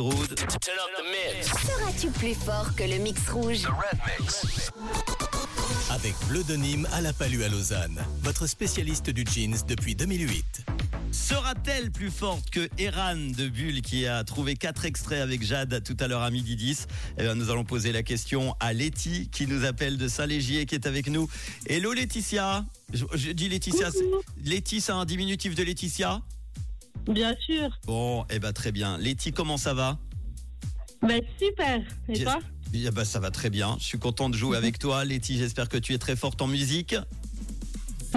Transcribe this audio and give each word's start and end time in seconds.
Road. 0.00 0.28
Turn 0.36 0.78
up 0.78 0.90
the 0.96 1.02
mix. 1.10 1.48
Seras-tu 1.48 2.10
plus 2.12 2.34
fort 2.34 2.72
que 2.76 2.84
le 2.84 2.98
mix 2.98 3.28
rouge? 3.30 3.64
Red 3.66 3.98
mix. 4.20 4.70
Avec 5.90 6.14
Bleu 6.28 6.44
de 6.44 6.54
Nîmes 6.54 6.86
à 6.92 7.00
la 7.00 7.12
Palue 7.12 7.42
à 7.42 7.48
Lausanne, 7.48 8.00
votre 8.22 8.46
spécialiste 8.46 9.10
du 9.10 9.24
jeans 9.28 9.56
depuis 9.66 9.96
2008. 9.96 10.44
Sera-t-elle 11.10 11.90
plus 11.90 12.12
forte 12.12 12.48
que 12.50 12.68
Eran 12.78 13.16
de 13.16 13.48
Bulle 13.48 13.82
qui 13.82 14.06
a 14.06 14.22
trouvé 14.22 14.54
quatre 14.54 14.84
extraits 14.84 15.20
avec 15.20 15.42
Jade 15.42 15.82
tout 15.82 15.96
à 15.98 16.06
l'heure 16.06 16.22
à 16.22 16.30
midi 16.30 16.54
10 16.54 16.86
Eh 17.18 17.22
bien, 17.22 17.34
Nous 17.34 17.50
allons 17.50 17.64
poser 17.64 17.90
la 17.90 18.04
question 18.04 18.54
à 18.60 18.72
Letty 18.72 19.28
qui 19.32 19.48
nous 19.48 19.64
appelle 19.64 19.96
de 19.98 20.06
Saint-Légier 20.06 20.64
qui 20.66 20.76
est 20.76 20.86
avec 20.86 21.08
nous. 21.08 21.28
Hello 21.66 21.92
Laetitia 21.92 22.64
je, 22.92 23.04
je 23.14 23.32
dis 23.32 23.48
Laetitia. 23.48 23.90
c'est- 23.90 24.04
Letty, 24.48 24.80
c'est 24.80 24.92
un 24.92 25.04
diminutif 25.04 25.56
de 25.56 25.64
Laetitia? 25.64 26.22
Bien 27.08 27.34
sûr. 27.40 27.68
Bon, 27.86 28.24
eh 28.30 28.38
ben 28.38 28.52
très 28.52 28.70
bien. 28.72 28.98
Letty, 28.98 29.32
comment 29.32 29.56
ça 29.56 29.74
va? 29.74 29.98
Ben 31.02 31.20
super. 31.40 31.80
Et 32.08 32.22
toi? 32.22 32.38
Eh 32.74 32.90
ben, 32.90 33.04
Ça 33.04 33.18
va 33.20 33.30
très 33.30 33.50
bien. 33.50 33.76
Je 33.80 33.84
suis 33.84 33.98
content 33.98 34.28
de 34.28 34.36
jouer 34.36 34.56
avec 34.56 34.78
toi. 34.78 35.04
Letty, 35.04 35.38
j'espère 35.38 35.68
que 35.68 35.78
tu 35.78 35.94
es 35.94 35.98
très 35.98 36.16
forte 36.16 36.42
en 36.42 36.46
musique. 36.46 36.94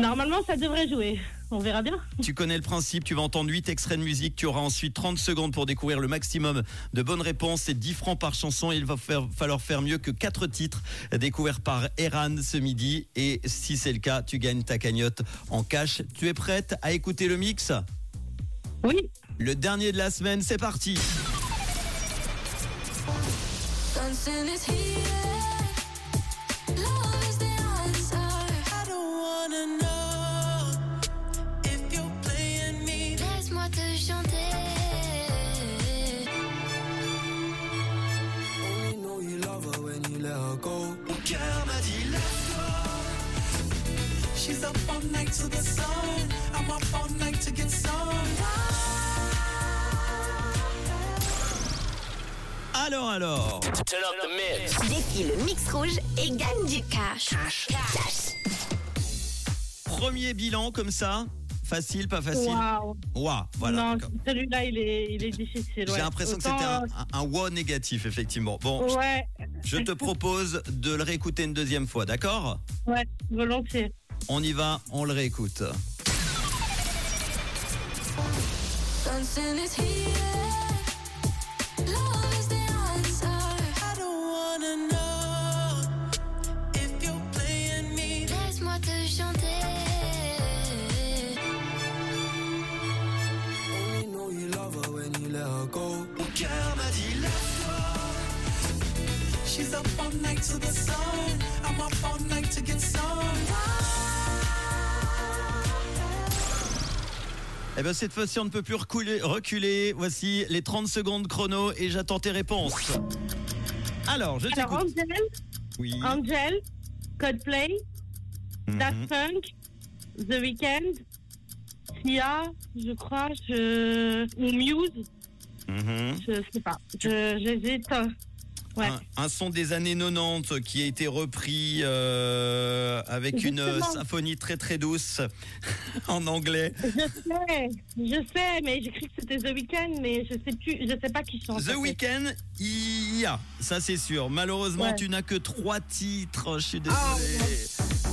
Normalement, 0.02 0.38
ça 0.46 0.56
devrait 0.58 0.88
jouer. 0.90 1.20
On 1.54 1.60
verra 1.60 1.82
bien. 1.82 2.00
Tu 2.22 2.34
connais 2.34 2.56
le 2.56 2.62
principe, 2.64 3.04
tu 3.04 3.14
vas 3.14 3.22
entendre 3.24 3.50
8 3.50 3.68
extraits 3.68 4.00
de 4.00 4.04
musique, 4.04 4.36
tu 4.38 4.46
auras 4.46 4.62
ensuite 4.62 4.94
30 4.94 5.18
secondes 5.18 5.52
pour 5.52 5.66
découvrir 5.66 6.00
le 6.00 6.08
maximum 6.08 6.64
de 6.94 7.02
bonnes 7.04 7.22
réponses, 7.22 7.64
c'est 7.64 7.74
10 7.78 7.94
francs 7.94 8.18
par 8.18 8.34
chanson, 8.34 8.72
il 8.72 8.86
va 8.86 8.96
faire- 8.96 9.28
falloir 9.36 9.60
faire 9.62 9.82
mieux 9.82 9.98
que 9.98 10.12
4 10.12 10.48
titres 10.48 10.82
découverts 11.18 11.60
par 11.60 11.90
Eran 11.98 12.38
ce 12.42 12.56
midi 12.58 13.08
et 13.18 13.42
si 13.44 13.76
c'est 13.76 13.92
le 13.92 14.00
cas, 14.00 14.22
tu 14.22 14.40
gagnes 14.40 14.64
ta 14.64 14.78
cagnotte 14.78 15.24
en 15.50 15.64
cash. 15.64 16.04
Tu 16.18 16.28
es 16.30 16.34
prête 16.34 16.76
à 16.82 16.94
écouter 16.94 17.28
le 17.28 17.36
mix? 17.36 17.74
Oui. 18.84 19.10
Le 19.38 19.56
dernier 19.56 19.92
de 19.92 19.98
la 19.98 20.10
semaine, 20.10 20.42
c'est 20.42 20.58
parti 20.58 20.98
Dancing 23.96 24.48
is 24.48 24.64
here. 24.66 25.22
She's 44.52 44.66
up 44.66 44.76
all 44.90 45.00
night 45.14 45.32
to 45.32 45.48
the 45.48 45.64
sun. 45.64 46.28
I'm 46.54 46.70
up 46.70 46.84
all 46.94 47.08
night 47.18 47.40
to 47.40 47.52
get 47.52 47.72
some. 47.72 48.18
Alors 52.74 53.12
alors 53.12 53.60
Turn 53.62 54.04
up 54.04 54.16
the 54.22 54.28
mix. 54.36 54.78
Défie 54.90 55.24
le 55.24 55.46
mix 55.46 55.72
rouge 55.72 55.98
et 56.18 56.32
gagne 56.32 56.66
du 56.68 56.82
cash. 56.90 57.30
Cash. 57.70 58.36
Premier 59.86 60.34
bilan 60.34 60.72
comme 60.72 60.92
ça, 60.92 61.26
facile, 61.64 62.10
pas 62.10 62.22
facile 62.22 62.50
Waouh. 62.50 62.98
Ouah, 63.16 63.48
voilà. 63.58 63.96
non, 63.96 63.98
celui-là, 64.28 64.66
il 64.66 64.78
est, 64.78 65.14
il 65.14 65.24
est 65.24 65.32
difficile. 65.32 65.86
J'ai 65.88 65.90
ouais. 65.94 65.98
l'impression 66.00 66.36
que 66.36 66.44
c'était 66.44 66.56
un, 66.56 66.84
un, 66.84 67.08
un 67.14 67.22
wow 67.22 67.50
négatif, 67.50 68.06
effectivement. 68.06 68.60
Bon, 68.62 68.86
je 69.64 69.78
te 69.78 69.94
propose 69.94 70.62
de 70.70 70.94
le 70.94 71.04
réécouter 71.04 71.44
une 71.44 71.54
deuxième 71.54 71.88
fois, 71.88 72.06
d'accord? 72.06 72.60
Ouais, 72.86 73.06
volontiers. 73.30 73.94
On 74.34 74.42
y 74.42 74.54
va, 74.54 74.80
on 74.94 75.04
le 75.04 75.12
réécoute. 75.12 75.62
Dancing 79.04 79.58
is 79.58 79.74
here. 79.74 80.08
Love 81.80 82.40
is 82.40 82.48
the 82.48 82.56
answer. 82.96 83.28
I 83.28 83.94
don't 84.00 84.24
wanna 84.32 84.88
know 84.90 85.82
if 86.76 87.04
you're 87.04 87.22
playing 87.34 87.94
me. 87.94 88.26
Laisse-moi 88.28 88.80
te 88.80 89.06
chanter. 89.06 89.66
Only 93.76 94.06
know 94.14 94.30
you 94.30 94.48
love 94.52 94.74
her 94.76 94.92
when 94.94 95.14
you 95.22 95.28
let 95.28 95.44
her 95.44 95.66
go. 95.70 96.08
Mon 96.18 96.32
cœur 96.34 96.76
m'a 96.78 96.90
dit 96.96 97.28
She's 99.46 99.74
up 99.74 99.86
all 100.00 100.12
night 100.22 100.42
to 100.44 100.58
the 100.58 100.72
sun. 100.72 101.38
I'm 101.66 101.82
up 101.82 101.92
all 102.06 102.20
night 102.30 102.50
to 102.52 102.62
get 102.62 102.80
some. 102.80 104.11
Eh 107.82 107.84
bien, 107.84 107.94
cette 107.94 108.14
fois-ci, 108.14 108.38
on 108.38 108.44
ne 108.46 108.50
peut 108.52 108.62
plus 108.62 108.76
reculer, 108.76 109.22
reculer. 109.24 109.92
Voici 109.94 110.46
les 110.50 110.62
30 110.62 110.86
secondes 110.88 111.28
chrono 111.28 111.72
et 111.76 111.90
j'attends 111.90 112.20
tes 112.20 112.30
réponses. 112.30 112.76
Alors, 114.08 114.40
je 114.40 114.50
Alors, 114.56 114.70
t'écoute. 114.84 114.96
Angel, 115.00 115.24
Oui. 115.80 116.00
Angel, 116.04 116.62
Coldplay, 117.18 117.70
Mhm. 118.68 118.78
Daft 118.78 119.08
Punk, 119.10 119.56
The 120.20 120.40
Weeknd, 120.42 120.92
Sia, 122.06 122.44
je 122.76 122.92
crois, 122.94 123.30
je... 123.48 124.28
ou 124.38 124.52
Muse, 124.52 125.08
Mhm. 125.68 126.18
je 126.28 126.34
sais 126.54 126.62
pas. 126.62 126.78
Je- 127.00 127.40
J'hésite. 127.44 127.88
Ouais. 128.78 128.88
Un, 128.88 129.24
un 129.24 129.30
son 129.30 129.50
des 129.50 129.74
années 129.74 129.96
90 129.98 130.62
qui 130.64 130.82
a 130.82 130.86
été 130.86 131.08
repris 131.08 131.82
euh, 131.84 133.02
avec 133.08 133.44
une 133.44 133.62
symphonie 133.82 134.38
très 134.38 134.56
très 134.58 134.78
douce 134.78 135.22
en 136.08 136.26
anglais. 136.28 136.74
Je 136.84 136.90
sais, 136.90 137.70
je 137.98 138.16
sais, 138.34 138.62
mais 138.64 138.82
j'ai 138.84 138.92
cru 138.92 139.02
que 139.02 139.12
c'était 139.20 139.38
The 139.40 139.54
Weeknd, 139.54 140.00
mais 140.02 140.26
je 140.26 140.34
sais 140.34 140.56
plus, 140.58 140.78
je 140.82 140.96
sais 141.02 141.12
pas 141.14 141.24
qui 141.24 141.44
chante. 141.46 141.64
The. 141.64 141.76
Weeknd, 141.76 142.34
il 142.60 143.20
y 143.20 143.26
a, 143.26 143.40
ça 143.60 143.80
c'est 143.82 143.98
sûr. 143.98 144.30
Malheureusement, 144.30 144.86
Ouais. 144.86 144.96
tu 144.96 145.10
n'as 145.10 145.22
que 145.22 145.36
trois 145.36 145.80
titres. 145.82 146.60
Je 146.60 146.66
suis 146.68 146.82
Ah, 146.90 147.16
désolé. 147.18 147.60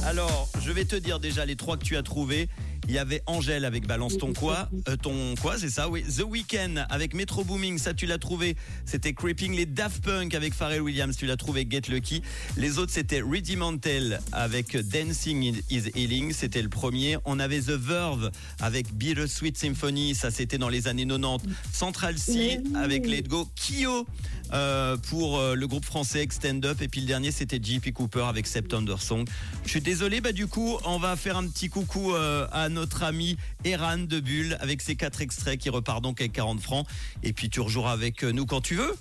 Alors, 0.04 0.48
je 0.60 0.72
vais 0.72 0.84
te 0.84 0.96
dire 0.96 1.20
déjà 1.20 1.44
les 1.44 1.56
trois 1.56 1.76
que 1.76 1.84
tu 1.84 1.96
as 1.96 2.02
trouvés. 2.02 2.48
Il 2.88 2.94
y 2.94 2.98
avait 2.98 3.22
Angèle 3.26 3.66
avec 3.66 3.86
Balance 3.86 4.16
ton 4.16 4.32
quoi, 4.32 4.70
euh, 4.88 4.96
ton 4.96 5.34
quoi, 5.42 5.58
c'est 5.58 5.68
ça, 5.68 5.90
oui. 5.90 6.02
The 6.04 6.22
Weeknd 6.22 6.86
avec 6.88 7.12
Metro 7.12 7.44
Booming, 7.44 7.76
ça 7.76 7.92
tu 7.92 8.06
l'as 8.06 8.16
trouvé. 8.16 8.56
C'était 8.86 9.12
Creeping. 9.12 9.54
Les 9.54 9.66
Daft 9.66 10.02
Punk 10.02 10.34
avec 10.34 10.54
Pharrell 10.54 10.80
Williams, 10.80 11.14
tu 11.16 11.26
l'as 11.26 11.36
trouvé. 11.36 11.66
Get 11.68 11.82
Lucky. 11.90 12.22
Les 12.56 12.78
autres 12.78 12.92
c'était 12.92 13.20
Rudimental 13.20 14.20
avec 14.32 14.74
Dancing 14.76 15.60
is 15.68 15.90
Healing, 15.94 16.32
c'était 16.32 16.62
le 16.62 16.70
premier. 16.70 17.18
On 17.26 17.38
avait 17.38 17.60
The 17.60 17.72
Verve 17.72 18.30
avec 18.58 18.90
Bittersweet 18.94 19.58
Symphony, 19.58 20.14
ça 20.14 20.30
c'était 20.30 20.58
dans 20.58 20.70
les 20.70 20.88
années 20.88 21.06
90. 21.06 21.46
Central 21.72 22.18
C 22.18 22.60
avec 22.74 23.06
Let 23.06 23.22
Go. 23.22 23.48
Kyo 23.54 24.06
euh, 24.52 24.96
pour 24.96 25.38
euh, 25.38 25.54
le 25.54 25.66
groupe 25.66 25.84
français 25.84 26.22
Extend 26.22 26.64
Up 26.64 26.80
et 26.80 26.88
puis 26.88 27.02
le 27.02 27.06
dernier 27.06 27.30
c'était 27.30 27.60
JP 27.62 27.92
Cooper 27.92 28.24
avec 28.28 28.46
September 28.46 28.94
Song. 28.98 29.26
Je 29.64 29.70
suis 29.70 29.80
désolé, 29.80 30.20
bah 30.20 30.32
du 30.32 30.46
coup 30.46 30.78
on 30.86 30.98
va 30.98 31.16
faire 31.16 31.36
un 31.36 31.46
petit 31.46 31.68
coucou 31.68 32.14
euh, 32.14 32.46
à 32.50 32.68
notre 32.68 33.02
ami 33.02 33.36
Eran 33.64 33.98
de 33.98 34.20
Bulle 34.20 34.56
avec 34.60 34.80
ses 34.80 34.96
quatre 34.96 35.20
extraits 35.20 35.58
qui 35.58 35.68
repart 35.68 36.02
donc 36.02 36.20
avec 36.20 36.32
40 36.32 36.60
francs 36.60 36.86
et 37.22 37.32
puis 37.32 37.50
tu 37.50 37.60
rejoueras 37.60 37.92
avec 37.92 38.22
nous 38.22 38.46
quand 38.46 38.62
tu 38.62 38.76
veux. 38.76 38.94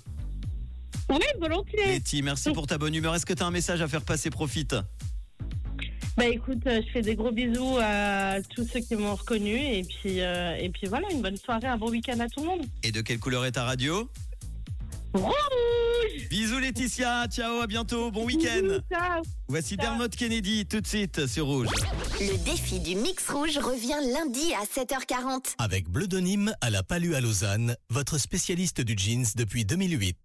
Oui, 1.09 1.19
volontiers. 1.39 1.85
Letty, 1.85 2.21
merci 2.21 2.51
pour 2.51 2.67
ta 2.67 2.77
bonne 2.77 2.93
humeur. 2.93 3.15
Est-ce 3.15 3.25
que 3.25 3.33
tu 3.33 3.41
as 3.41 3.45
un 3.45 3.51
message 3.51 3.81
à 3.81 3.87
faire 3.87 4.01
passer? 4.01 4.29
Profite 4.29 4.75
Bah 6.17 6.25
écoute, 6.25 6.63
je 6.65 6.91
fais 6.91 7.01
des 7.01 7.15
gros 7.15 7.31
bisous 7.31 7.77
à 7.81 8.41
tous 8.53 8.67
ceux 8.67 8.81
qui 8.81 8.95
m'ont 8.97 9.15
reconnu 9.15 9.55
et 9.55 9.83
puis 9.83 10.17
et 10.17 10.69
puis 10.73 10.87
voilà, 10.87 11.07
une 11.11 11.21
bonne 11.21 11.37
soirée, 11.37 11.67
un 11.67 11.77
bon 11.77 11.89
week-end 11.89 12.19
à 12.19 12.27
tout 12.27 12.41
le 12.41 12.47
monde. 12.47 12.65
Et 12.83 12.91
de 12.91 12.99
quelle 12.99 13.19
couleur 13.19 13.45
est 13.45 13.53
ta 13.53 13.63
radio? 13.63 14.09
Rouge 15.13 16.27
Bisous 16.29 16.59
Laetitia, 16.59 17.25
ciao, 17.29 17.61
à 17.61 17.67
bientôt, 17.67 18.11
bon 18.11 18.25
week-end. 18.25 18.79
Ciao. 18.91 19.23
Voici 19.47 19.75
Ciao. 19.75 19.85
Dermot 19.87 20.09
Kennedy 20.09 20.65
tout 20.65 20.81
de 20.81 20.87
suite 20.87 21.25
sur 21.25 21.45
Rouge. 21.45 21.69
Le 22.19 22.37
défi 22.43 22.79
du 22.79 22.95
mix 22.95 23.29
rouge 23.29 23.57
revient 23.57 23.95
lundi 24.13 24.53
à 24.53 24.65
7h40. 24.65 25.55
Avec 25.57 25.89
Bleu 25.89 26.07
de 26.07 26.19
Nîmes 26.19 26.53
à 26.61 26.69
la 26.69 26.83
Palue 26.83 27.13
à 27.13 27.21
Lausanne, 27.21 27.75
votre 27.89 28.17
spécialiste 28.17 28.81
du 28.81 28.95
jeans 28.97 29.25
depuis 29.35 29.63
2008. 29.65 30.17